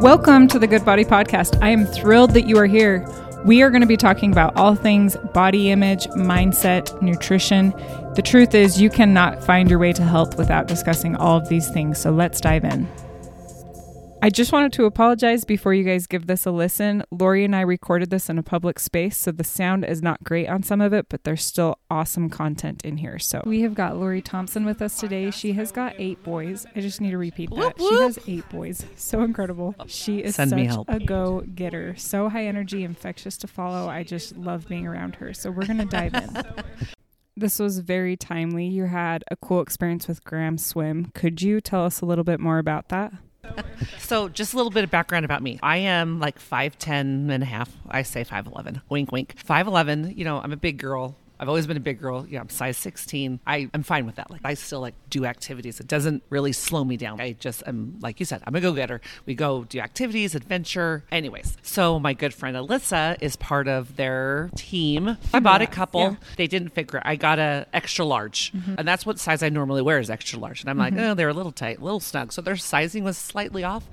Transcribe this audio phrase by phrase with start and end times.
[0.00, 1.62] Welcome to the Good Body Podcast.
[1.62, 3.06] I am thrilled that you are here.
[3.44, 7.74] We are going to be talking about all things body image, mindset, nutrition.
[8.14, 11.68] The truth is, you cannot find your way to health without discussing all of these
[11.68, 11.98] things.
[12.00, 12.88] So let's dive in.
[14.22, 17.02] I just wanted to apologize before you guys give this a listen.
[17.10, 20.46] Lori and I recorded this in a public space, so the sound is not great
[20.46, 23.18] on some of it, but there's still awesome content in here.
[23.18, 25.30] So we have got Lori Thompson with us today.
[25.30, 26.66] She has got eight boys.
[26.76, 27.78] I just need to repeat that.
[27.78, 28.84] She has eight boys.
[28.94, 29.74] So incredible.
[29.86, 30.88] She is Send me such help.
[30.90, 31.96] a go getter.
[31.96, 33.88] So high energy, infectious to follow.
[33.88, 35.32] I just love being around her.
[35.32, 36.36] So we're gonna dive in.
[37.36, 38.66] This was very timely.
[38.66, 41.10] You had a cool experience with Graham Swim.
[41.14, 43.14] Could you tell us a little bit more about that?
[43.98, 45.60] So, just a little bit of background about me.
[45.62, 47.70] I am like 5'10 and a half.
[47.88, 48.82] I say 5'11.
[48.88, 49.36] Wink, wink.
[49.46, 50.16] 5'11.
[50.16, 51.16] You know, I'm a big girl.
[51.40, 52.26] I've always been a big girl.
[52.26, 53.40] You know, I'm size 16.
[53.46, 54.30] I, I'm fine with that.
[54.30, 55.80] Like, I still like do activities.
[55.80, 57.18] It doesn't really slow me down.
[57.18, 59.00] I just am, like you said, I'm a go getter.
[59.24, 61.04] We go do activities, adventure.
[61.10, 65.16] Anyways, so my good friend Alyssa is part of their team.
[65.32, 66.02] I bought a couple.
[66.02, 66.14] yeah.
[66.36, 67.00] They didn't figure.
[67.04, 68.74] I got a extra large, mm-hmm.
[68.76, 70.60] and that's what size I normally wear is extra large.
[70.60, 71.10] And I'm like, mm-hmm.
[71.10, 72.32] oh, they're a little tight, a little snug.
[72.32, 73.88] So their sizing was slightly off.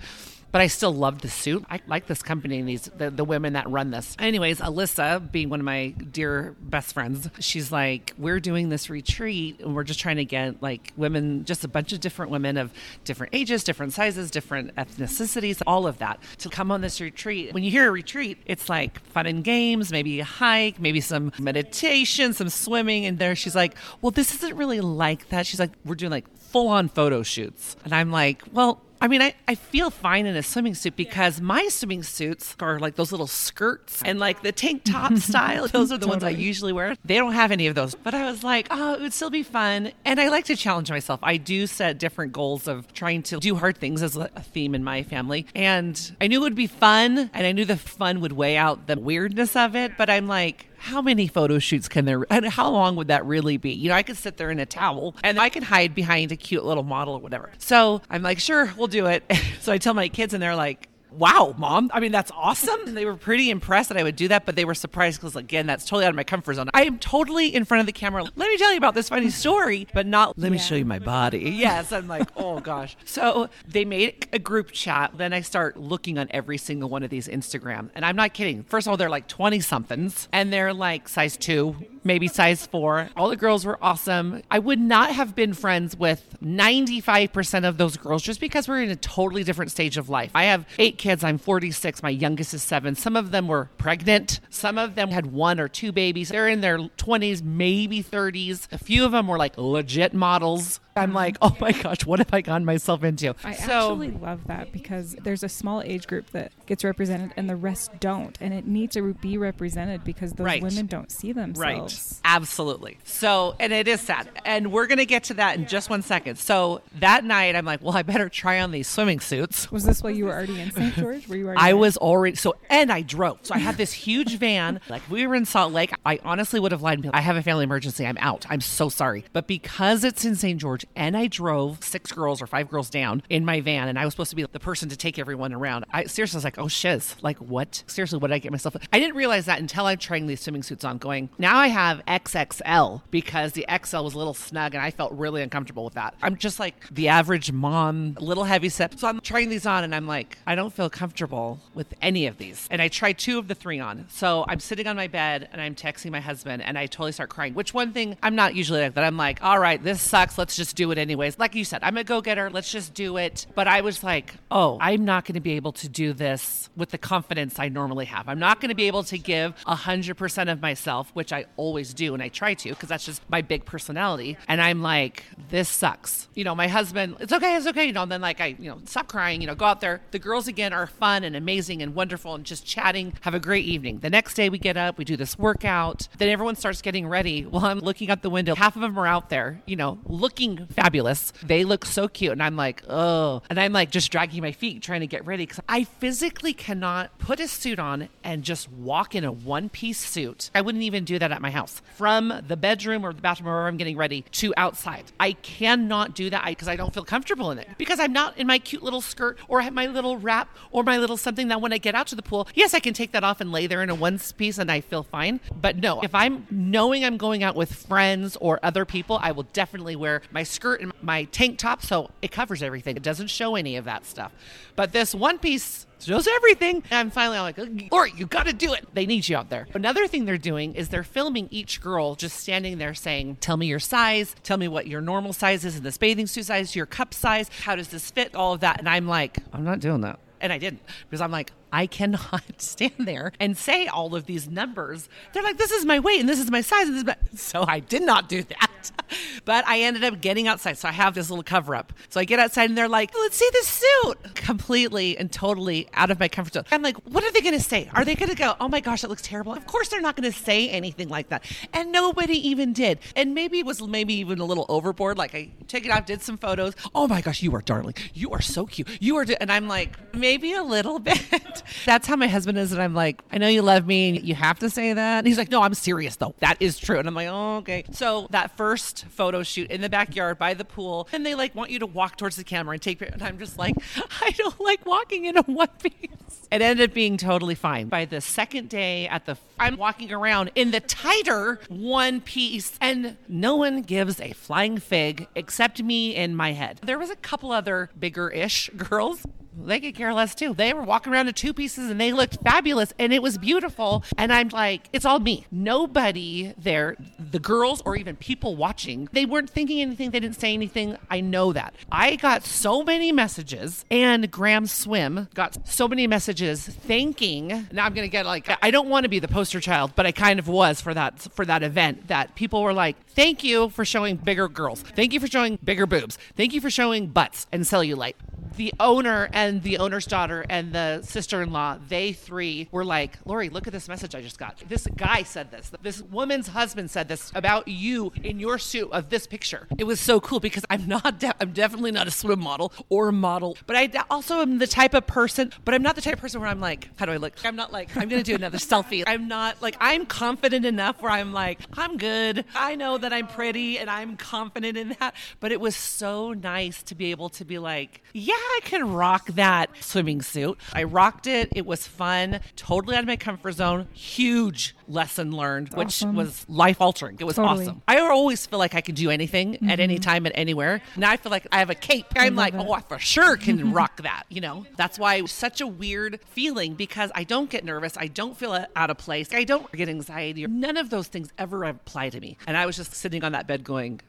[0.52, 1.66] But I still love the suit.
[1.70, 4.16] I like this company and these the, the women that run this.
[4.18, 9.60] Anyways, Alyssa, being one of my dear best friends, she's like, we're doing this retreat
[9.60, 12.72] and we're just trying to get like women, just a bunch of different women of
[13.04, 17.54] different ages, different sizes, different ethnicities, all of that to come on this retreat.
[17.54, 21.34] When you hear a retreat, it's like fun and games, maybe a hike, maybe some
[21.40, 23.06] meditation, some swimming.
[23.06, 25.46] And there she's like, well, this isn't really like that.
[25.46, 27.76] She's like, we're doing like full on photo shoots.
[27.84, 31.40] And I'm like, well, I mean, I, I feel fine in a swimming suit because
[31.40, 35.68] my swimming suits are like those little skirts and like the tank top style.
[35.68, 36.96] Those are the ones I usually wear.
[37.06, 37.96] They don't have any of those.
[37.96, 39.92] But I was like, oh, it would still be fun.
[40.04, 41.20] And I like to challenge myself.
[41.24, 44.84] I do set different goals of trying to do hard things as a theme in
[44.84, 45.46] my family.
[45.54, 48.88] And I knew it would be fun and I knew the fun would weigh out
[48.88, 49.94] the weirdness of it.
[49.98, 53.58] But I'm like, how many photo shoots can there and how long would that really
[53.58, 53.72] be?
[53.72, 56.36] You know i could sit there in a towel and i could hide behind a
[56.36, 57.52] cute little model or whatever.
[57.58, 59.24] So i'm like sure we'll do it.
[59.60, 61.90] So i tell my kids and they're like Wow, mom.
[61.94, 62.94] I mean, that's awesome.
[62.94, 65.66] They were pretty impressed that I would do that, but they were surprised because, again,
[65.66, 66.70] that's totally out of my comfort zone.
[66.76, 68.24] I am totally in front of the camera.
[68.24, 71.00] Let me tell you about this funny story, but not let me show you my
[71.00, 71.56] body.
[71.68, 72.96] Yes, I'm like, oh gosh.
[73.04, 75.12] So they made a group chat.
[75.18, 77.90] Then I start looking on every single one of these Instagram.
[77.96, 78.64] And I'm not kidding.
[78.64, 81.76] First of all, they're like 20 somethings and they're like size two,
[82.08, 83.10] maybe size four.
[83.16, 84.42] All the girls were awesome.
[84.50, 88.90] I would not have been friends with 95% of those girls just because we're in
[88.90, 90.32] a totally different stage of life.
[90.34, 91.24] I have eight kids.
[91.24, 92.02] I'm 46.
[92.02, 92.96] My youngest is seven.
[92.96, 94.40] Some of them were pregnant.
[94.50, 96.30] Some of them had one or two babies.
[96.30, 98.72] They're in their 20s, maybe 30s.
[98.72, 100.80] A few of them were like legit models.
[100.98, 101.16] I'm mm-hmm.
[101.16, 103.36] like, oh my gosh, what have I gotten myself into?
[103.44, 107.50] I so, actually love that because there's a small age group that gets represented and
[107.50, 108.38] the rest don't.
[108.42, 110.62] And it needs to be represented because those Right.
[110.62, 112.20] women don't see themselves.
[112.24, 112.32] Right.
[112.36, 112.98] Absolutely.
[113.04, 114.30] So, and it is sad.
[114.46, 116.38] And we're going to get to that in just one second.
[116.38, 119.72] So, that night, I'm like, well, I better try on these swimming suits.
[119.72, 120.96] Was this while you were already in St.
[120.96, 121.28] George?
[121.28, 121.78] Were you already I there?
[121.78, 123.40] was already so, and I drove.
[123.44, 124.80] So I had this huge van.
[124.90, 125.92] Like we were in Salt Lake.
[126.06, 128.06] I honestly would have lied and been like, I have a family emergency.
[128.06, 128.46] I'm out.
[128.50, 129.26] I'm so sorry.
[129.34, 130.60] But because it's in St.
[130.60, 134.06] George, and I drove six girls or five girls down in my van, and I
[134.06, 135.86] was supposed to be the person to take everyone around.
[135.92, 137.84] I seriously was like, oh shiz, like what?
[137.88, 138.76] Seriously, what did I get myself?
[138.92, 140.98] I didn't realize that until I'm trying these swimming suits on.
[140.98, 145.12] Going now, I have XXL because the XL was a little snug, and I felt
[145.14, 146.16] really uncomfortable with that.
[146.22, 149.00] I'm just like the average mom, a little heavy set.
[149.00, 152.38] So I'm trying these on, and I'm like, I don't feel comfortable with any of
[152.38, 152.68] these.
[152.72, 154.06] And I tried two of the three on.
[154.10, 157.30] So I'm sitting on my bed and I'm texting my husband, and I totally start
[157.30, 157.54] crying.
[157.54, 159.04] Which one thing I'm not usually like that.
[159.04, 160.38] I'm like, all right, this sucks.
[160.38, 161.38] Let's just do it anyways.
[161.38, 162.50] Like you said, I'm a go getter.
[162.50, 163.48] Let's just do it.
[163.56, 166.92] But I was like, oh, I'm not going to be able to do this with
[166.92, 168.30] the confidence I normally have.
[168.30, 172.14] I'm not going to be able to give 100% of myself, which I always do,
[172.14, 174.38] and I try to because that's just my big personality.
[174.48, 176.28] And I'm like, this sucks.
[176.36, 177.86] You know, my husband, it's okay, it's okay.
[177.86, 180.02] You know, and then like I, you know, stop crying, you know, go out there.
[180.12, 183.66] The girls again are fun and amazing and wonderful and just chatting, have a great
[183.66, 184.00] evening.
[184.00, 186.08] The next day we get up, we do this workout.
[186.20, 187.42] Then everyone starts getting ready.
[187.42, 190.67] While I'm looking out the window, half of them are out there, you know, looking
[190.70, 191.34] fabulous.
[191.44, 192.32] They look so cute.
[192.32, 193.42] And I'm like, oh.
[193.50, 197.18] And I'm like just dragging my feet trying to get ready because I physically cannot
[197.20, 200.50] put a suit on and just walk in a one piece suit.
[200.54, 201.82] I wouldn't even do that at my house.
[201.96, 205.06] From the bedroom or the bathroom or wherever I'm getting ready to outside.
[205.20, 207.68] I cannot do that because I don't feel comfortable in it.
[207.78, 211.18] Because I'm not in my cute little skirt or my little wrap or my little
[211.18, 213.42] something that when I get out to the pool, yes, I can take that off
[213.42, 215.40] and lay there in a one piece and I feel fine.
[215.60, 219.44] But no, if I'm knowing I'm going out with friends or other people, I will
[219.54, 222.96] definitely wear my skirt and my tank top, so it covers everything.
[222.98, 224.32] It doesn't show any of that stuff.
[224.76, 226.84] But this one piece shows everything.
[226.90, 228.88] And I'm finally I'm like, Lori, you got to do it.
[228.94, 229.68] They need you out there.
[229.74, 233.68] Another thing they're doing is they're filming each girl just standing there saying, Tell me
[233.68, 236.86] your size, tell me what your normal size is in this bathing suit size, your
[236.86, 238.80] cup size, how does this fit, all of that.
[238.80, 240.20] And I'm like, I'm not doing that.
[240.40, 244.50] And I didn't because I'm like, I cannot stand there and say all of these
[244.50, 245.10] numbers.
[245.34, 246.88] They're like, this is my weight and this is my size.
[246.88, 247.18] And this is my...
[247.36, 248.92] So I did not do that.
[249.46, 250.78] but I ended up getting outside.
[250.78, 251.94] So I have this little cover up.
[252.10, 254.36] So I get outside and they're like, let's see this suit.
[254.36, 256.64] Completely and totally out of my comfort zone.
[256.72, 257.90] I'm like, what are they going to say?
[257.94, 259.54] Are they going to go, oh my gosh, it looks terrible?
[259.54, 261.44] Of course they're not going to say anything like that.
[261.74, 263.00] And nobody even did.
[263.16, 265.18] And maybe it was maybe even a little overboard.
[265.18, 266.74] Like I took it off, did some photos.
[266.94, 267.96] Oh my gosh, you are darling.
[268.14, 268.88] You are so cute.
[269.00, 271.57] You are, and I'm like, maybe a little bit.
[271.86, 272.72] That's how my husband is.
[272.72, 275.20] And I'm like, I know you love me you have to say that.
[275.20, 276.36] And he's like, no, I'm serious though.
[276.40, 277.00] That is true.
[277.00, 277.84] And I'm like, oh, okay.
[277.92, 281.72] So that first photo shoot in the backyard by the pool, and they like want
[281.72, 283.76] you to walk towards the camera and take, and I'm just like,
[284.22, 286.48] I don't like walking in a one piece.
[286.52, 287.88] It ended up being totally fine.
[287.88, 293.18] By the second day at the, I'm walking around in the tighter one piece, and
[293.28, 296.80] no one gives a flying fig except me in my head.
[296.84, 299.26] There was a couple other bigger ish girls
[299.66, 300.54] they could care less too.
[300.54, 304.04] They were walking around in two pieces and they looked fabulous and it was beautiful.
[304.18, 305.46] And I'm like, it's all me.
[305.52, 310.12] Nobody there, the girls or even people watching, they weren't thinking anything.
[310.12, 310.98] They didn't say anything.
[311.10, 311.74] I know that.
[311.92, 317.68] I got so many messages and Graham Swim got so many messages thanking.
[317.72, 320.06] Now I'm going to get like, I don't want to be the poster child, but
[320.06, 323.70] I kind of was for that, for that event that people were like, thank you
[323.70, 324.82] for showing bigger girls.
[324.82, 326.18] Thank you for showing bigger boobs.
[326.36, 328.16] Thank you for showing butts and cellulite
[328.58, 333.68] the owner and the owner's daughter and the sister-in-law, they three were like, "Lori, look
[333.68, 334.62] at this message I just got.
[334.68, 335.72] This guy said this.
[335.82, 340.00] This woman's husband said this about you in your suit of this picture." It was
[340.00, 343.58] so cool because I'm not de- I'm definitely not a swim model or a model,
[343.66, 346.42] but I also am the type of person, but I'm not the type of person
[346.42, 348.58] where I'm like, "How do I look?" I'm not like, "I'm going to do another
[348.58, 352.44] selfie." I'm not like I'm confident enough where I'm like, "I'm good.
[352.56, 356.82] I know that I'm pretty and I'm confident in that." But it was so nice
[356.84, 360.58] to be able to be like, "Yeah, I can rock that swimming suit.
[360.74, 361.50] I rocked it.
[361.56, 362.40] It was fun.
[362.56, 363.88] Totally out of my comfort zone.
[363.94, 366.16] Huge lesson learned, which awesome.
[366.16, 367.18] was life altering.
[367.20, 367.66] It was totally.
[367.66, 367.82] awesome.
[367.88, 369.70] I always feel like I can do anything mm-hmm.
[369.70, 370.82] at any time, at anywhere.
[370.96, 372.06] Now I feel like I have a cape.
[372.16, 372.60] I'm like, it.
[372.60, 374.24] oh, I for sure can rock that.
[374.30, 377.98] You know, that's why it was such a weird feeling because I don't get nervous.
[377.98, 379.30] I don't feel out of place.
[379.34, 380.46] I don't get anxiety.
[380.48, 382.38] None of those things ever apply to me.
[382.48, 384.02] And I was just sitting on that bed going,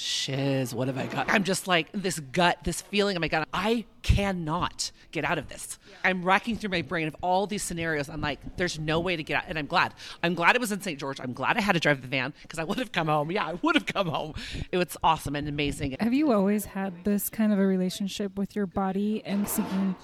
[0.00, 1.30] shiz, what have I got?
[1.30, 5.48] I'm just like this gut, this feeling oh my god, I cannot get out of
[5.48, 5.78] this.
[6.02, 8.08] I'm racking through my brain of all these scenarios.
[8.08, 9.44] I'm like, there's no way to get out.
[9.48, 9.94] And I'm glad.
[10.22, 10.98] I'm glad it was in St.
[10.98, 11.20] George.
[11.20, 13.30] I'm glad I had to drive the van because I would have come home.
[13.30, 14.34] Yeah, I would have come home.
[14.72, 15.96] It was awesome and amazing.
[16.00, 19.94] Have you always had this kind of a relationship with your body and seeking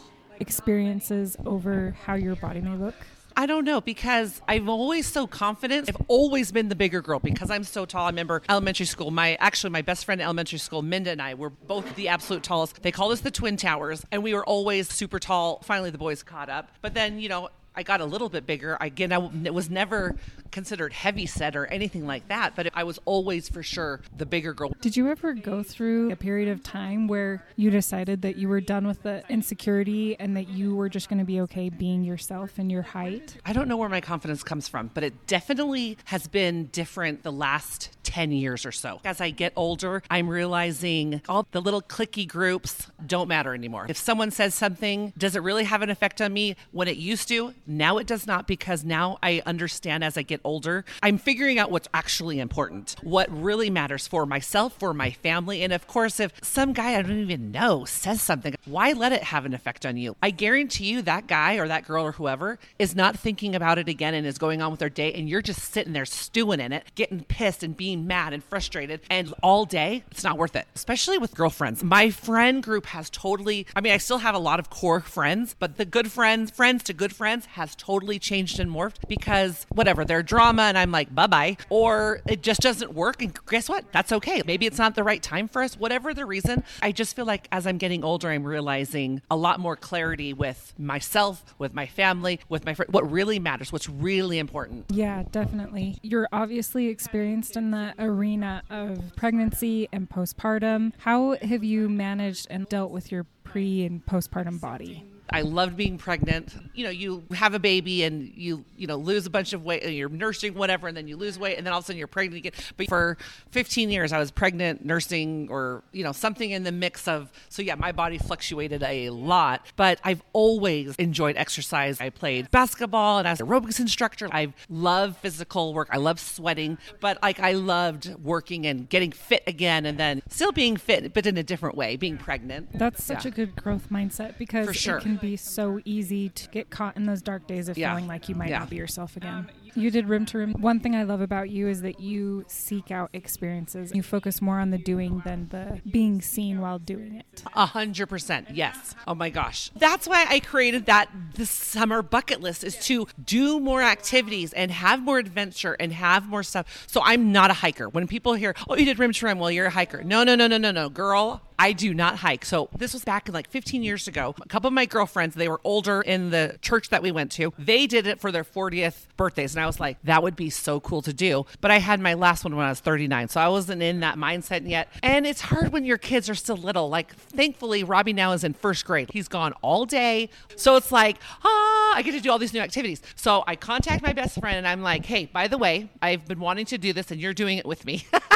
[0.41, 2.95] experiences over how your body may look?
[3.39, 5.91] I don't know because I'm always so confident.
[5.91, 8.07] I've always been the bigger girl because I'm so tall.
[8.07, 9.11] I remember elementary school.
[9.11, 12.43] My actually my best friend in elementary school, Minda and I were both the absolute
[12.43, 12.83] tallest.
[12.83, 15.61] They called us the twin towers, and we were always super tall.
[15.65, 16.71] Finally, the boys caught up.
[16.81, 18.77] But then you know I got a little bit bigger.
[18.81, 20.17] Again, I was never
[20.51, 24.55] considered heavy set or anything like that, but I was always for sure the bigger
[24.55, 24.73] girl.
[24.81, 28.61] Did you ever go through a period of time where you decided that you were
[28.61, 32.59] done with the insecurity and that you were just going to be okay being yourself
[32.59, 33.37] and your height?
[33.45, 37.33] I don't know where my confidence comes from, but it definitely has been different the
[37.33, 39.01] last 10 years or so.
[39.05, 43.87] As I get older, I'm realizing all the little clicky groups don't matter anymore.
[43.89, 47.27] If someone says something, does it really have an effect on me when it used
[47.29, 47.53] to?
[47.67, 51.73] Now it does not because now I understand as I get older, I'm figuring out
[51.73, 55.63] what's actually important, what really matters for myself, for my family.
[55.63, 59.25] And of course, if some guy I don't even know says something, why let it
[59.25, 60.15] have an effect on you?
[60.23, 63.89] I guarantee you that guy or that girl or whoever is not thinking about it
[63.89, 65.13] again and is going on with their day.
[65.13, 69.01] And you're just sitting there stewing in it, getting pissed and being mad and frustrated.
[69.09, 71.83] And all day, it's not worth it, especially with girlfriends.
[71.83, 75.55] My friend group has totally, I mean, I still have a lot of core friends,
[75.59, 80.05] but the good friends, friends to good friends, has totally changed and morphed because whatever,
[80.05, 83.23] they're drama and I'm like, bye bye, or it just doesn't work.
[83.23, 83.91] And guess what?
[83.93, 84.43] That's okay.
[84.45, 86.65] Maybe it's not the right time for us, whatever the reason.
[86.83, 90.75] I just feel like as I'm getting older, I'm realizing a lot more clarity with
[90.79, 94.87] myself, with my family, with my friend, what really matters, what's really important.
[94.91, 95.99] Yeah, definitely.
[96.03, 100.93] You're obviously experienced in arena of pregnancy and postpartum.
[100.99, 105.05] How have you managed and dealt with your pre and postpartum body?
[105.31, 106.55] I loved being pregnant.
[106.75, 109.83] You know, you have a baby and you, you know, lose a bunch of weight
[109.83, 111.99] and you're nursing whatever and then you lose weight and then all of a sudden
[111.99, 112.53] you're pregnant again.
[112.77, 113.17] But for
[113.51, 117.63] 15 years I was pregnant, nursing or, you know, something in the mix of so
[117.63, 122.01] yeah, my body fluctuated a lot, but I've always enjoyed exercise.
[122.01, 124.29] I played basketball and as an aerobics instructor.
[124.33, 125.89] I love physical work.
[125.91, 130.53] I love sweating, but like I loved working and getting fit again and then still
[130.53, 132.79] being fit but in a different way, being pregnant.
[132.79, 133.31] That's such Yeah.
[133.33, 134.99] a good growth mindset because For sure.
[134.99, 137.91] it can be so easy to get caught in those dark days of Yeah.
[137.91, 138.61] feeling like you might Yeah.
[138.61, 139.35] not be yourself again.
[139.35, 140.53] Um, you did rim to rim.
[140.55, 143.93] One thing I love about you is that you seek out experiences.
[143.95, 147.43] You focus more on the doing than the being seen while doing it.
[147.55, 148.49] A hundred percent.
[148.55, 148.95] Yes.
[149.07, 149.71] Oh my gosh.
[149.77, 154.71] That's why I created that this summer bucket list is to do more activities and
[154.71, 156.85] have more adventure and have more stuff.
[156.87, 157.89] So I'm not a hiker.
[157.91, 160.03] When people hear, oh, you did rim to rim, well, you're a hiker.
[160.03, 160.89] No, no, no, no, no, no.
[160.89, 162.45] Girl, I do not hike.
[162.45, 164.35] So this was back in like 15 years ago.
[164.41, 167.53] A couple of my girlfriends, they were older in the church that we went to.
[167.59, 169.55] They did it for their 40th birthdays.
[169.55, 171.47] And I was like, that would be so cool to do.
[171.61, 173.29] But I had my last one when I was 39.
[173.29, 174.89] So I wasn't in that mindset yet.
[175.03, 176.89] And it's hard when your kids are still little.
[176.89, 179.11] Like, thankfully, Robbie now is in first grade.
[179.13, 180.29] He's gone all day.
[180.57, 183.01] So it's like, ah, I get to do all these new activities.
[183.15, 186.41] So I contact my best friend and I'm like, hey, by the way, I've been
[186.41, 188.07] wanting to do this and you're doing it with me.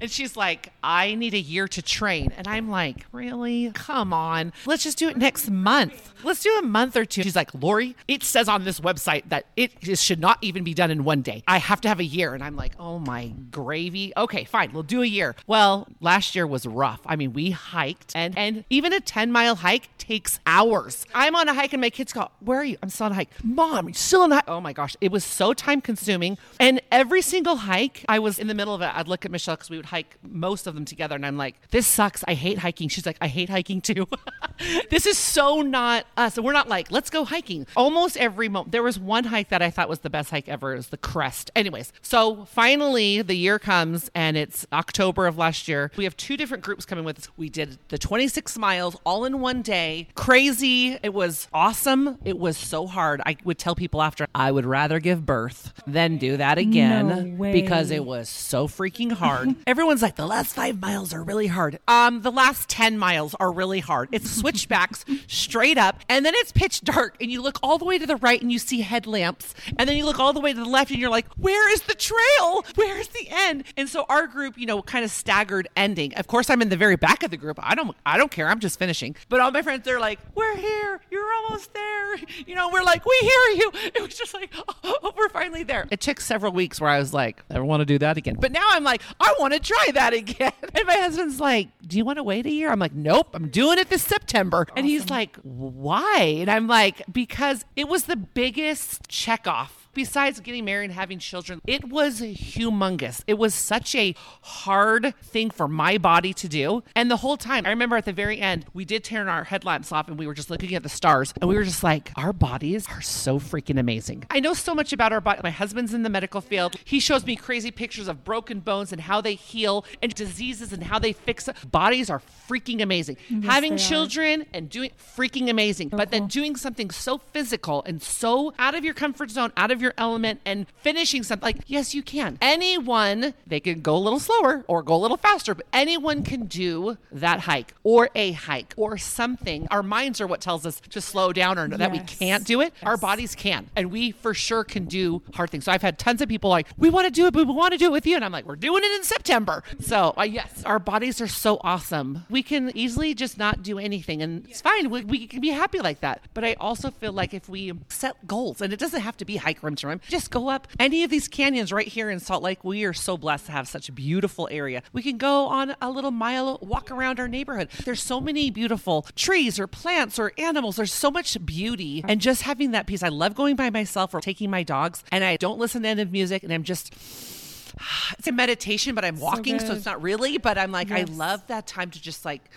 [0.00, 2.32] And she's like, I need a year to train.
[2.36, 3.70] And I'm like, really?
[3.74, 4.52] Come on.
[4.66, 6.12] Let's just do it next month.
[6.24, 7.22] Let's do a month or two.
[7.22, 10.90] She's like, Lori, it says on this website that it should not even be done
[10.90, 11.42] in one day.
[11.46, 12.34] I have to have a year.
[12.34, 14.12] And I'm like, oh my gravy.
[14.16, 14.72] Okay, fine.
[14.72, 15.34] We'll do a year.
[15.46, 17.00] Well, last year was rough.
[17.06, 21.06] I mean, we hiked and, and even a 10 mile hike takes hours.
[21.14, 22.76] I'm on a hike and my kids go, where are you?
[22.82, 23.30] I'm still on a hike.
[23.44, 24.48] Mom, you're still on a hike.
[24.48, 24.96] Oh my gosh.
[25.00, 26.38] It was so time consuming.
[26.58, 28.90] And every single hike, I was in the middle of it.
[28.94, 31.14] I'd look at Michelle because we would hike most of them together.
[31.14, 32.24] And I'm like, this sucks.
[32.26, 32.88] I hate hiking.
[32.88, 34.06] She's like, I hate hiking too.
[34.90, 36.36] this is so not us.
[36.36, 37.66] And we're not like, let's go hiking.
[37.76, 38.72] Almost every moment.
[38.72, 40.72] There was one hike that I thought was the best hike ever.
[40.72, 41.50] It was the crest.
[41.54, 45.90] Anyways, so finally the year comes and it's October of last year.
[45.96, 47.28] We have two different groups coming with us.
[47.36, 50.08] We did the 26 miles all in one day.
[50.14, 50.98] Crazy.
[51.02, 52.18] It was awesome.
[52.24, 53.20] It was so hard.
[53.24, 57.52] I would tell people after, I would rather give birth than do that again No
[57.52, 59.41] because it was so freaking hard.
[59.66, 61.78] Everyone's like, the last five miles are really hard.
[61.88, 64.08] Um, the last 10 miles are really hard.
[64.12, 67.98] It's switchbacks straight up, and then it's pitch dark, and you look all the way
[67.98, 70.58] to the right and you see headlamps, and then you look all the way to
[70.58, 72.64] the left and you're like, where is the trail?
[72.74, 73.64] Where is the end?
[73.76, 76.14] And so our group, you know, kind of staggered ending.
[76.14, 77.58] Of course, I'm in the very back of the group.
[77.62, 78.48] I don't, I don't care.
[78.48, 79.16] I'm just finishing.
[79.28, 81.00] But all my friends, they're like, we're here.
[81.10, 81.92] You're almost there.
[82.46, 83.72] You know, we're like, we hear you.
[83.94, 84.52] It was just like,
[84.84, 85.86] oh, we're finally there.
[85.90, 88.36] It took several weeks where I was like, I want to do that again.
[88.38, 90.52] But now I'm like, I want to try that again.
[90.74, 92.70] And my husband's like, Do you want to wait a year?
[92.70, 94.66] I'm like, Nope, I'm doing it this September.
[94.76, 96.36] And he's like, Why?
[96.40, 101.18] And I'm like, Because it was the biggest check off besides getting married and having
[101.18, 103.22] children, it was humongous.
[103.26, 106.82] It was such a hard thing for my body to do.
[106.94, 109.92] And the whole time, I remember at the very end, we did turn our headlamps
[109.92, 112.32] off and we were just looking at the stars and we were just like, our
[112.32, 114.24] bodies are so freaking amazing.
[114.30, 115.40] I know so much about our body.
[115.42, 116.76] My husband's in the medical field.
[116.84, 120.82] He shows me crazy pictures of broken bones and how they heal and diseases and
[120.84, 121.56] how they fix it.
[121.70, 123.16] Bodies are freaking amazing.
[123.42, 123.88] Having they are.
[123.88, 125.88] children and doing freaking amazing.
[125.88, 129.81] but then doing something so physical and so out of your comfort zone, out of
[129.82, 132.38] your element, and finishing something like, yes, you can.
[132.40, 136.46] Anyone, they can go a little slower or go a little faster, but anyone can
[136.46, 139.66] do that hike or a hike or something.
[139.70, 142.72] Our minds are what tells us to slow down or that we can't do it.
[142.82, 143.68] Our bodies can.
[143.76, 145.64] And we for sure can do hard things.
[145.64, 147.72] So I've had tons of people like, we want to do it, but we want
[147.72, 148.16] to do it with you.
[148.16, 149.62] And I'm like, we're doing it in September.
[149.80, 152.24] So uh, yes, our bodies are so awesome.
[152.30, 154.90] We can easily just not do anything and it's fine.
[154.90, 156.22] We, we can be happy like that.
[156.34, 159.36] But I also feel like if we set goals, and it doesn't have to be
[159.36, 159.71] hike rim
[160.08, 162.64] just go up any of these canyons right here in Salt Lake.
[162.64, 164.82] We are so blessed to have such a beautiful area.
[164.92, 167.68] We can go on a little mile walk around our neighborhood.
[167.84, 170.76] There's so many beautiful trees or plants or animals.
[170.76, 172.04] There's so much beauty.
[172.06, 173.02] And just having that peace.
[173.02, 176.04] I love going by myself or taking my dogs and I don't listen to any
[176.04, 176.94] music and I'm just
[178.18, 179.76] it's a meditation, but I'm walking, so, good.
[179.76, 180.38] it's not really.
[180.38, 182.50] But I'm like, I love that time to just like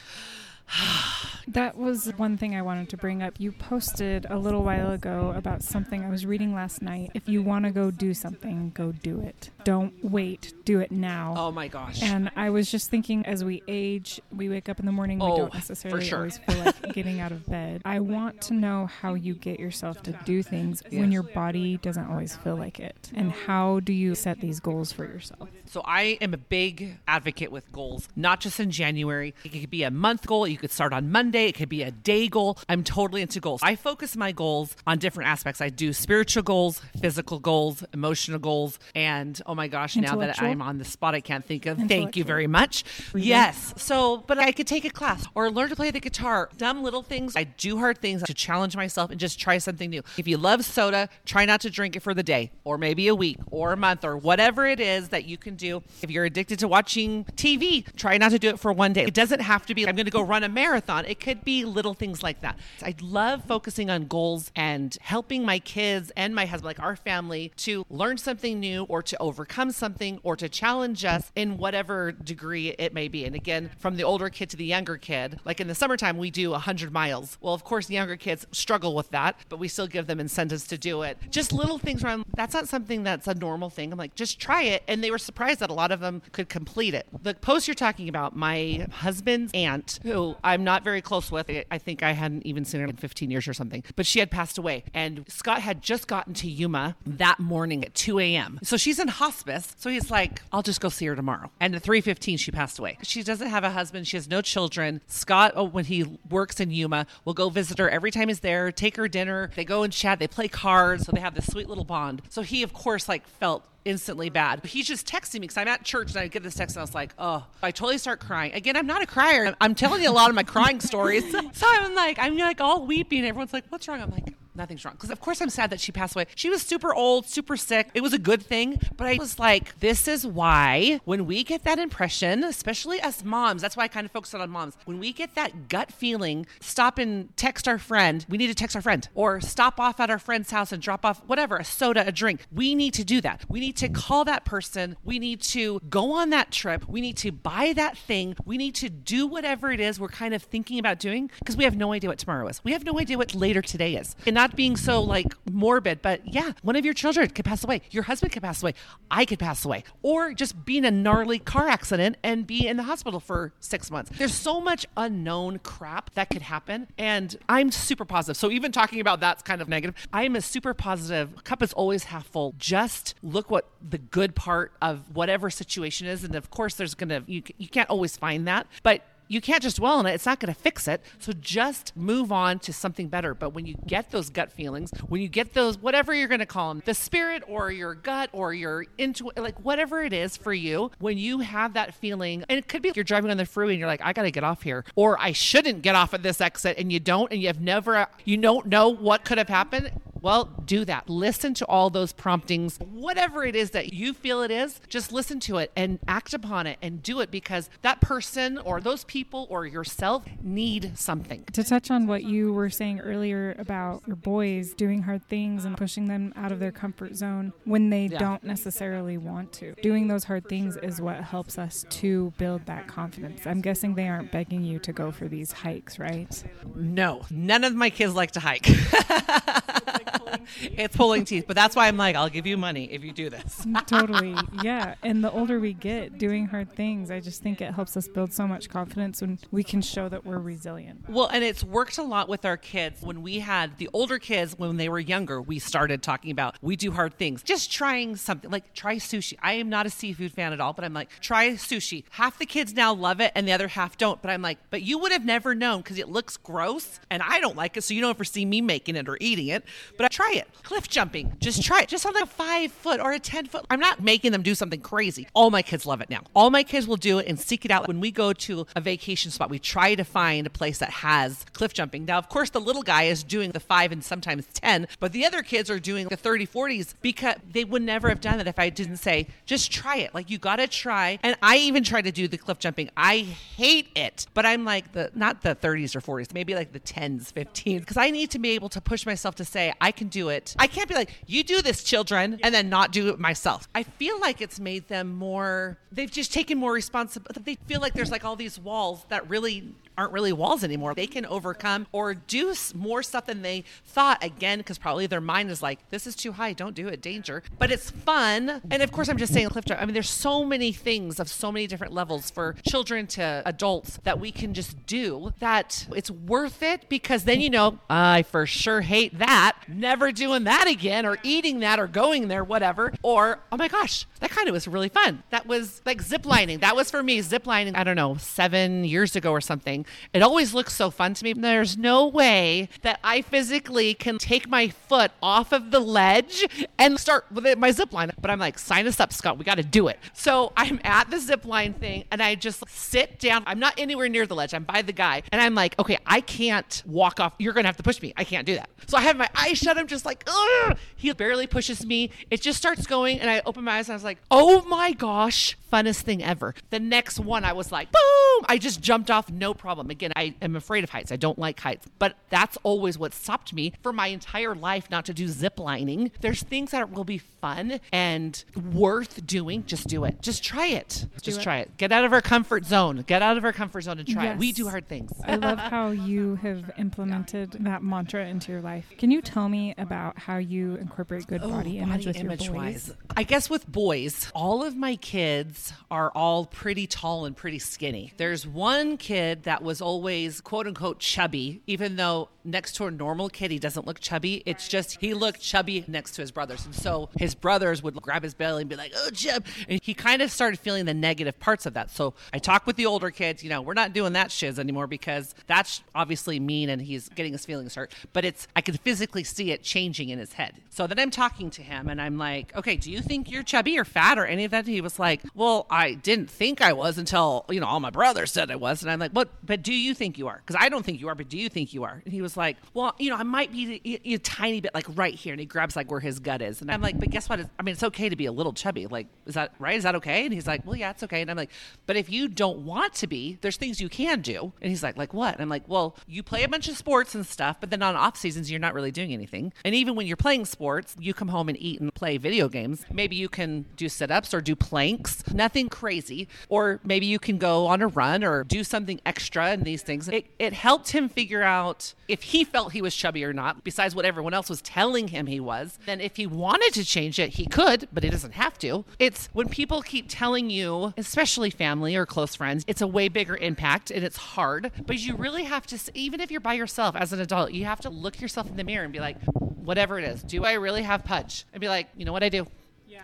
[1.47, 3.39] That was one thing I wanted to bring up.
[3.39, 7.11] You posted a little while ago about something I was reading last night.
[7.13, 9.51] If you want to go do something, go do it.
[9.63, 11.35] Don't wait, do it now.
[11.37, 12.01] oh my gosh.
[12.01, 15.25] And I was just thinking as we age, we wake up in the morning, we
[15.27, 16.17] Oh, don't for necessarily sure.
[16.17, 17.83] always feel like getting out of bed.
[17.85, 22.09] I want to know how you get yourself to do things when your body doesn't
[22.09, 23.11] always feel like it.
[23.13, 25.47] And how do you set these goals for yourself?
[25.67, 29.35] So I am a big advocate with goals, not just in January.
[29.43, 30.45] It could be a month goal.
[30.55, 32.57] You could start on Monday it could be a day goal.
[32.69, 33.59] I'm totally into goals.
[33.61, 35.59] I focus my goals on different aspects.
[35.59, 40.61] I do spiritual goals, physical goals, emotional goals, and oh my gosh, now that I'm
[40.61, 41.77] on the spot, I can't think of.
[41.77, 42.85] Thank you very much.
[43.13, 43.73] Yes.
[43.75, 46.49] So, but I could take a class or learn to play the guitar.
[46.55, 47.35] Dumb little things.
[47.35, 50.03] I do hard things to challenge myself and just try something new.
[50.17, 53.15] If you love soda, try not to drink it for the day or maybe a
[53.15, 55.83] week or a month or whatever it is that you can do.
[56.01, 59.03] If you're addicted to watching TV, try not to do it for one day.
[59.03, 61.05] It doesn't have to be, I'm going to go run a marathon.
[61.05, 62.57] It could be little things like that.
[62.81, 67.51] I love focusing on goals and helping my kids and my husband, like our family,
[67.57, 72.69] to learn something new or to overcome something or to challenge us in whatever degree
[72.77, 73.25] it may be.
[73.25, 76.31] And again, from the older kid to the younger kid, like in the summertime, we
[76.31, 77.37] do 100 miles.
[77.41, 80.77] Well, of course, younger kids struggle with that, but we still give them incentives to
[80.77, 81.17] do it.
[81.29, 83.91] Just little things around that's not something that's a normal thing.
[83.91, 84.83] I'm like, just try it.
[84.87, 87.07] And they were surprised that a lot of them could complete it.
[87.23, 91.77] The post you're talking about, my husband's aunt, who I'm not very close with, I
[91.77, 94.57] think I hadn't even seen her in 15 years or something, but she had passed
[94.57, 94.83] away.
[94.93, 98.59] And Scott had just gotten to Yuma that morning at 2 a.m.
[98.63, 99.75] So she's in hospice.
[99.77, 101.51] So he's like, I'll just go see her tomorrow.
[101.59, 102.97] And at 3.15, she passed away.
[103.03, 104.07] She doesn't have a husband.
[104.07, 105.01] She has no children.
[105.07, 108.71] Scott, oh, when he works in Yuma, will go visit her every time he's there,
[108.71, 109.51] take her dinner.
[109.55, 110.19] They go and chat.
[110.19, 111.05] They play cards.
[111.05, 112.21] So they have this sweet little bond.
[112.29, 114.65] So he, of course, like felt instantly bad.
[114.65, 116.83] He's just texting me because I'm at church and I get this text and I
[116.83, 118.53] was like, oh, I totally start crying.
[118.53, 119.55] Again, I'm not a crier.
[119.61, 121.23] I'm telling you a lot of my crying stories.
[121.53, 123.23] So I'm like, I'm like all weeping.
[123.23, 124.01] Everyone's like, what's wrong?
[124.01, 124.95] I'm like, nothing's wrong.
[124.95, 126.25] Because of course I'm sad that she passed away.
[126.35, 127.89] She was super old, super sick.
[127.93, 131.63] It was a good thing, but I was like, this is why when we get
[131.63, 134.75] that impression, especially us moms, that's why I kind of focus on moms.
[134.85, 138.25] When we get that gut feeling, stop and text our friend.
[138.29, 141.05] We need to text our friend or stop off at our friend's house and drop
[141.05, 142.45] off whatever, a soda, a drink.
[142.51, 143.45] We need to do that.
[143.49, 144.97] We need to call that person.
[145.03, 146.87] We need to go on that trip.
[146.87, 148.35] We need to buy that thing.
[148.45, 151.63] We need to do whatever it is we're kind of thinking about doing because we
[151.63, 152.63] have no idea what tomorrow is.
[152.63, 154.15] We have no idea what later today is.
[154.25, 157.81] And not being so like morbid, but yeah, one of your children could pass away.
[157.91, 158.73] Your husband could pass away.
[159.09, 159.85] I could pass away.
[160.01, 163.89] Or just be in a gnarly car accident and be in the hospital for six
[163.89, 164.11] months.
[164.17, 166.87] There's so much unknown crap that could happen.
[166.97, 168.35] And I'm super positive.
[168.35, 169.95] So even talking about that's kind of negative.
[170.11, 171.43] I am a super positive.
[171.43, 172.53] Cup is always half full.
[172.57, 176.23] Just look what the good part of whatever situation is.
[176.23, 178.67] And of course, there's going to, you, you can't always find that.
[178.83, 180.13] But you can't just dwell on it.
[180.13, 181.01] It's not going to fix it.
[181.19, 183.33] So just move on to something better.
[183.33, 186.45] But when you get those gut feelings, when you get those, whatever you're going to
[186.45, 190.53] call them, the spirit or your gut or your into like whatever it is for
[190.53, 193.73] you, when you have that feeling, and it could be you're driving on the freeway
[193.73, 196.23] and you're like, I got to get off here, or I shouldn't get off at
[196.23, 199.49] this exit, and you don't, and you have never, you don't know what could have
[199.49, 199.91] happened
[200.25, 201.07] well, do that.
[201.07, 205.39] Listen to all those promptings, whatever it is that you feel it is, just listen
[205.41, 209.14] to it and act upon it and do it because that person or those people
[209.49, 211.45] or yourself need something.
[211.53, 215.77] To touch on what you were saying earlier about your boys doing hard things and
[215.77, 218.17] pushing them out of their comfort zone when they yeah.
[218.17, 219.73] don't necessarily want to.
[219.81, 223.45] Doing those hard things is what helps us to build that confidence.
[223.45, 226.43] I'm guessing they aren't begging you to go for these hikes, right?
[226.75, 228.67] No, none of my kids like to hike.
[230.61, 233.29] it's pulling teeth, but that's why I'm like, I'll give you money if you do
[233.29, 233.65] this.
[233.65, 234.35] Mm, totally.
[234.63, 234.95] Yeah.
[235.03, 238.33] And the older we get doing hard things, I just think it helps us build
[238.33, 241.09] so much confidence when we can show that we're resilient.
[241.09, 243.01] Well, and it's worked a lot with our kids.
[243.01, 246.75] When we had the older kids, when they were younger, we started talking about we
[246.75, 247.43] do hard things.
[247.43, 249.37] Just trying something like try sushi.
[249.41, 252.03] I am not a seafood fan at all, but I'm like, try sushi.
[252.11, 254.21] Half the kids now love it and the other half don't.
[254.21, 257.39] But I'm like, but you would have never known because it looks gross and I
[257.39, 257.83] don't like it.
[257.83, 259.63] So you don't ever see me making it or eating it.
[259.97, 260.47] But I try it.
[260.63, 261.35] Cliff jumping.
[261.39, 261.89] Just try it.
[261.89, 263.65] Just on like a five foot or a 10 foot.
[263.69, 265.27] I'm not making them do something crazy.
[265.33, 266.21] All my kids love it now.
[266.35, 267.87] All my kids will do it and seek it out.
[267.87, 271.45] When we go to a vacation spot, we try to find a place that has
[271.53, 272.05] cliff jumping.
[272.05, 275.25] Now, of course, the little guy is doing the five and sometimes 10, but the
[275.25, 278.59] other kids are doing the 30, 40s because they would never have done that if
[278.59, 280.13] I didn't say, just try it.
[280.13, 281.19] Like, you got to try.
[281.23, 282.89] And I even try to do the cliff jumping.
[282.97, 286.79] I hate it, but I'm like the, not the 30s or 40s, maybe like the
[286.79, 290.09] 10s, 15s, because I need to be able to push myself to say, I can
[290.15, 290.55] do it.
[290.57, 293.67] I can't be like, you do this, children, and then not do it myself.
[293.75, 297.41] I feel like it's made them more, they've just taken more responsibility.
[297.43, 300.93] They feel like there's like all these walls that really aren't really walls anymore.
[300.93, 305.51] They can overcome or do more stuff than they thought again because probably their mind
[305.51, 307.43] is like, this is too high, don't do it, danger.
[307.57, 308.61] But it's fun.
[308.69, 309.81] And of course, I'm just saying jump.
[309.81, 313.99] I mean, there's so many things of so many different levels for children to adults
[314.03, 318.45] that we can just do that it's worth it because then you know, I for
[318.45, 319.57] sure hate that.
[319.67, 322.93] Never doing that again or eating that or going there, whatever.
[323.01, 325.23] Or, oh my gosh, that kind of was really fun.
[325.29, 326.61] That was like ziplining.
[326.61, 330.53] That was for me, ziplining, I don't know, seven years ago or something It always
[330.53, 331.33] looks so fun to me.
[331.33, 336.45] There's no way that I physically can take my foot off of the ledge
[336.77, 338.11] and start with it, my zip line.
[338.21, 339.37] But I'm like, sign us up, Scott.
[339.37, 339.99] We got to do it.
[340.13, 343.43] So I'm at the zip line thing and I just sit down.
[343.45, 344.53] I'm not anywhere near the ledge.
[344.53, 345.23] I'm by the guy.
[345.31, 347.33] And I'm like, okay, I can't walk off.
[347.39, 348.13] You're going to have to push me.
[348.17, 348.69] I can't do that.
[348.87, 349.77] So I have my eyes shut.
[349.77, 350.77] I'm just like, Ugh!
[350.95, 352.11] he barely pushes me.
[352.29, 353.19] It just starts going.
[353.19, 356.55] And I open my eyes and I was like, oh my gosh, funnest thing ever.
[356.69, 358.45] The next one, I was like, boom!
[358.47, 359.74] I just jumped off, no problem.
[359.79, 361.11] Again, I am afraid of heights.
[361.11, 365.05] I don't like heights, but that's always what stopped me for my entire life not
[365.05, 366.11] to do zip lining.
[366.21, 369.65] There's things that will be fun and worth doing.
[369.65, 370.21] Just do it.
[370.21, 371.05] Just try it.
[371.21, 371.43] Just it.
[371.43, 371.77] try it.
[371.77, 373.03] Get out of our comfort zone.
[373.07, 374.37] Get out of our comfort zone and try it.
[374.37, 375.11] We do hard things.
[375.25, 378.85] I love how you have implemented that mantra into your life.
[378.97, 382.55] Can you tell me about how you incorporate good oh, body image with your boys?
[382.55, 382.93] wise.
[383.15, 388.13] I guess with boys, all of my kids are all pretty tall and pretty skinny.
[388.17, 393.27] There's one kid that was always quote unquote chubby, even though next to a normal
[393.27, 394.43] kid, he doesn't look chubby.
[394.45, 396.65] It's just he looked chubby next to his brothers.
[396.65, 399.45] And so his brothers would grab his belly and be like, oh, chub.
[399.67, 401.89] And he kind of started feeling the negative parts of that.
[401.89, 404.87] So I talk with the older kids, you know, we're not doing that shiz anymore
[404.87, 407.93] because that's obviously mean and he's getting his feelings hurt.
[408.13, 410.61] But it's, I could physically see it changing in his head.
[410.69, 413.77] So then I'm talking to him and I'm like, okay, do you think you're chubby
[413.79, 414.67] or fat or any of that?
[414.67, 418.31] He was like, well, I didn't think I was until, you know, all my brothers
[418.31, 418.81] said I was.
[418.81, 420.41] And I'm like, what, but do you think you are?
[420.45, 422.01] Because I don't think you are, but do you think you are?
[422.03, 424.85] And he was like, well, you know, I might be a, a tiny bit like
[424.95, 425.33] right here.
[425.33, 426.61] And he grabs like where his gut is.
[426.61, 427.39] And I'm like, but guess what?
[427.39, 428.87] It's, I mean, it's okay to be a little chubby.
[428.87, 429.75] Like, is that right?
[429.75, 430.25] Is that okay?
[430.25, 431.21] And he's like, well, yeah, it's okay.
[431.21, 431.51] And I'm like,
[431.85, 434.53] but if you don't want to be, there's things you can do.
[434.61, 435.33] And he's like, like what?
[435.33, 437.95] And I'm like, well, you play a bunch of sports and stuff, but then on
[437.95, 439.53] off seasons, you're not really doing anything.
[439.63, 442.85] And even when you're playing sports, you come home and eat and play video games.
[442.91, 446.27] Maybe you can do sit ups or do planks, nothing crazy.
[446.49, 450.07] Or maybe you can go on a run or do something extra in these things.
[450.07, 453.95] It, it helped him figure out if he felt he was chubby or not, besides
[453.95, 455.79] what everyone else was telling him he was.
[455.85, 458.85] Then if he wanted to change it, he could, but he doesn't have to.
[458.99, 463.37] It's when people keep telling you, especially family or close friends, it's a way bigger
[463.37, 464.71] impact and it's hard.
[464.85, 467.81] But you really have to, even if you're by yourself as an adult, you have
[467.81, 470.83] to look yourself in the mirror and be like, whatever it is, do I really
[470.83, 471.45] have pudge?
[471.53, 472.47] And be like, you know what I do?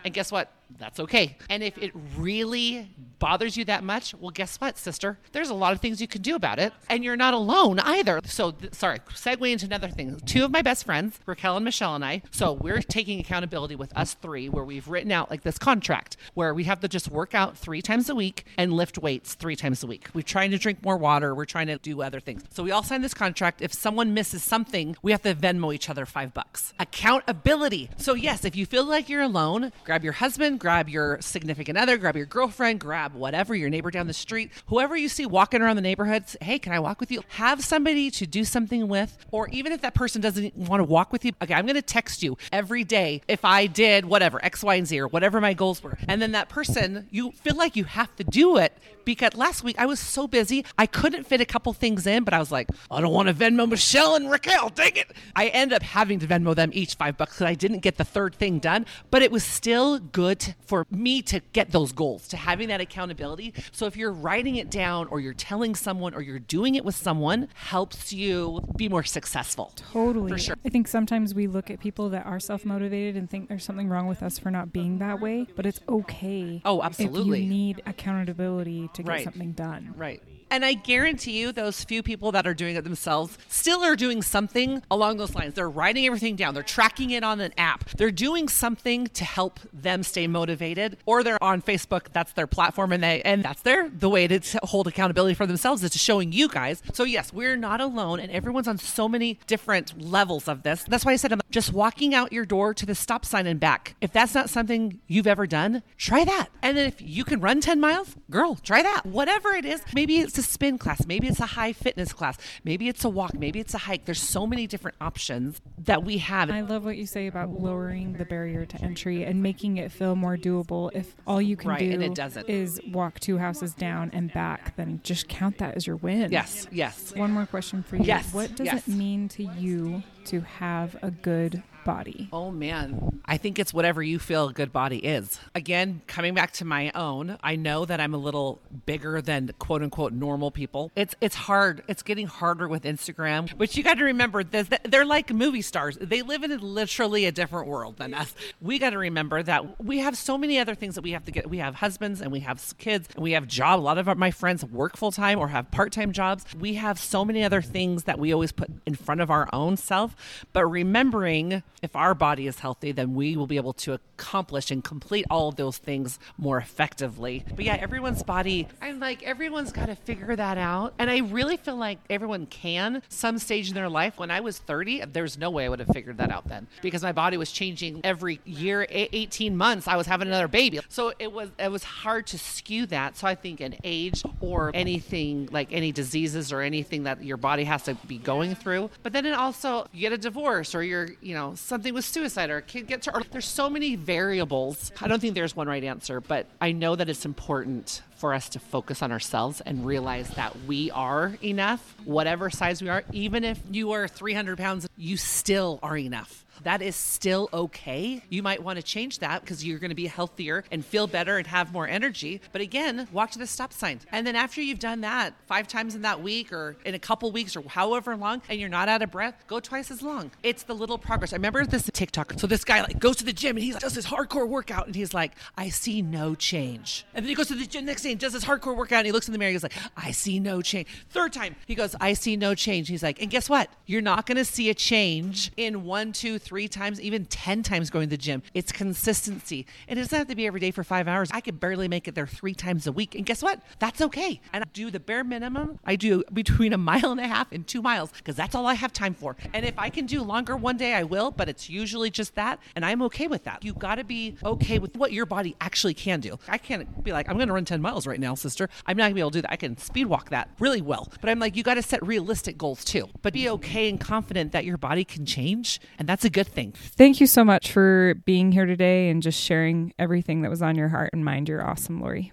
[0.04, 0.52] And guess what?
[0.78, 1.38] That's okay.
[1.50, 5.20] And if it really bothers you that much, well, guess what, sister?
[5.32, 6.74] There's a lot of things you can do about it.
[6.90, 8.20] And you're not alone either.
[8.26, 10.20] So, th- sorry, segue into another thing.
[10.26, 13.96] Two of my best friends, Raquel and Michelle and I, so we're taking accountability with
[13.96, 17.36] us three, where we've written out like this contract where we have to just work
[17.36, 20.08] out three times a week and lift weights three times a week.
[20.16, 21.36] We're trying to drink more water.
[21.36, 22.44] We're trying to do other things.
[22.50, 23.62] So, we all signed this contract.
[23.62, 26.74] If someone misses something, we have to Venmo each other five bucks.
[26.80, 27.90] Accountability.
[27.98, 31.98] So, yes, if you feel like you're alone, grab your husband, grab your significant other,
[31.98, 35.76] grab your girlfriend, grab whatever, your neighbor down the street, whoever you see walking around
[35.76, 37.24] the neighborhood, say, hey, can I walk with you?
[37.30, 41.12] Have somebody to do something with, or even if that person doesn't want to walk
[41.12, 44.64] with you, okay, I'm going to text you every day if I did whatever, X,
[44.64, 45.98] Y, and Z, or whatever my goals were.
[46.08, 49.78] And then that person, you feel like you have to do it because last week
[49.80, 52.70] I was so busy, I couldn't fit a couple things in, but I was like,
[52.92, 55.12] I don't want to Venmo Michelle and Raquel, dang it.
[55.36, 58.04] I end up having to Venmo them each five bucks because I didn't get the
[58.04, 62.38] third thing done, but it was still good for me to get those goals, to
[62.38, 63.54] having that accountability.
[63.72, 66.96] So if you're writing it down or you're telling someone or you're doing it with
[66.96, 69.74] someone, helps you be more successful.
[69.76, 70.32] Totally.
[70.32, 70.56] For sure.
[70.66, 73.90] I think sometimes we look at people that are self motivated and think there's something
[73.90, 76.62] wrong with us for not being that way, but it's okay.
[76.66, 77.40] Oh, absolutely.
[77.40, 79.24] If you need accountability to get Right.
[79.24, 79.94] something done.
[79.98, 80.22] Right.
[80.52, 84.22] And I guarantee you, those few people that are doing it themselves still are doing
[84.22, 85.54] something along those lines.
[85.54, 89.62] They're writing everything down, they're tracking it on an app, they're doing something to help
[89.72, 92.08] them stay motivated, or they're on Facebook.
[92.12, 95.84] That's their platform, and they and that's their the way to hold accountability for themselves
[95.86, 96.84] is to showing you guys.
[96.92, 100.84] So yes, we're not alone, and everyone's on so many different levels of this.
[100.84, 103.60] That's why I said I'm just walking out your door to the stop sign and
[103.60, 103.96] back.
[104.02, 106.50] If that's not something you've ever done, try that.
[106.62, 109.06] And then if you can run 10 miles, girl, try that.
[109.06, 112.88] Whatever it is, maybe it's a spin class, maybe it's a high fitness class, maybe
[112.88, 114.06] it's a walk, maybe it's a hike.
[114.06, 116.50] There's so many different options that we have.
[116.50, 120.16] I love what you say about lowering the barrier to entry and making it feel
[120.16, 120.92] more doable.
[120.94, 122.50] If all you can Right, do and it doesn't.
[122.50, 126.32] is walk two houses down and back, then just count that as your win.
[126.32, 127.14] yes, yes.
[127.16, 128.04] One more question for you.
[128.04, 128.88] Yes, What does yes.
[128.88, 132.30] it mean to you to have a good body?
[132.32, 135.40] Oh man, I think it's whatever you feel a good body is.
[135.56, 139.82] Again, coming back to my own, I know that I'm a little bigger than quote
[139.82, 140.92] unquote normal people.
[140.96, 141.84] It's it's hard.
[141.88, 145.98] It's getting harder with Instagram, but you got to remember that they're like movie stars.
[146.00, 148.34] They live in literally a different world than us.
[148.62, 151.32] We got to remember that we have so many other things that we have to
[151.32, 151.50] get.
[151.50, 153.80] We have husbands and we have kids and we have job.
[153.80, 156.46] A lot of my friends work full time or have part time jobs.
[156.60, 159.78] We have so many other things that we always put in front of our own
[159.78, 160.46] self.
[160.54, 164.84] But remembering if our body is healthy, then we will be able to accomplish and
[164.84, 167.44] complete all of those things more effectively.
[167.56, 170.94] But yeah, everyone's body, I'm like, everyone's got to figure that out.
[171.00, 174.20] And I really feel like everyone can some stage in their life.
[174.20, 177.02] When I was 30, there's no way I would have figured that out then because
[177.02, 179.88] my body was changing every year, 18 months.
[179.88, 180.80] I was having another baby.
[180.88, 183.18] So it was, it was hard to skew that.
[183.18, 187.64] So I think an age or anything like any diseases or anything that your body
[187.64, 188.92] has to be going through.
[189.02, 192.50] But then it also, you get a divorce or you're, you know, something with suicide
[192.50, 193.32] or a kid gets hurt.
[193.32, 194.92] There's so many variables.
[195.00, 198.50] I don't think there's one right answer, but I know that it's important for us
[198.50, 203.04] to focus on ourselves and realize that we are enough, whatever size we are.
[203.12, 208.24] Even if you are 300 pounds, you still are enough that is still okay.
[208.30, 211.38] You might want to change that because you're going to be healthier and feel better
[211.38, 212.42] and have more energy.
[212.52, 214.00] But again, walk to the stop sign.
[214.12, 217.32] And then after you've done that five times in that week or in a couple
[217.32, 220.32] weeks or however long and you're not out of breath, go twice as long.
[220.44, 221.34] It's the little progress.
[221.34, 222.34] I remember this TikTok.
[222.38, 224.96] So this guy like goes to the gym and he does his hardcore workout and
[224.96, 227.06] he's like, I see no change.
[227.14, 229.06] And then he goes to the gym next day and does his hardcore workout and
[229.06, 230.88] he looks in the mirror he's like, I see no change.
[231.10, 232.88] Third time, he goes, I see no change.
[232.88, 233.70] He's like, and guess what?
[233.86, 237.90] You're not going to see a change in one, two, three times, even 10 times
[237.90, 238.44] going to the gym.
[238.54, 239.66] It's consistency.
[239.88, 241.30] And It doesn't have to be every day for five hours.
[241.34, 243.16] I could barely make it there three times a week.
[243.16, 243.62] And guess what?
[243.80, 244.40] That's okay.
[244.54, 245.80] And I do the bare minimum.
[245.86, 248.74] I do between a mile and a half and two miles because that's all I
[248.74, 249.36] have time for.
[249.54, 252.60] And if I can do longer one day, I will, but it's usually just that.
[252.76, 253.64] And I'm okay with that.
[253.64, 256.38] You got to be okay with what your body actually can do.
[256.48, 258.70] I can't be like, I'm going to run 10 miles right now, sister.
[258.86, 259.52] I'm not to be able to do that.
[259.52, 261.12] I can speed walk that really well.
[261.22, 263.08] But I'm like, you got to set realistic goals too.
[263.22, 265.80] But be okay and confident that your body can change.
[266.00, 266.74] And that's a good thing.
[266.74, 270.76] Thank you so much for being here today and just sharing everything that was on
[270.76, 271.50] your heart and mind.
[271.50, 272.32] You're awesome, Lori.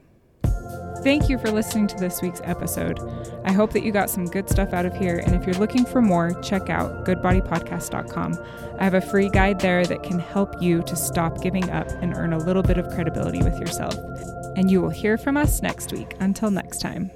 [1.03, 2.99] Thank you for listening to this week's episode.
[3.45, 5.23] I hope that you got some good stuff out of here.
[5.25, 8.37] And if you're looking for more, check out goodbodypodcast.com.
[8.79, 12.15] I have a free guide there that can help you to stop giving up and
[12.17, 13.95] earn a little bit of credibility with yourself.
[14.59, 16.17] And you will hear from us next week.
[16.19, 17.13] Until next time.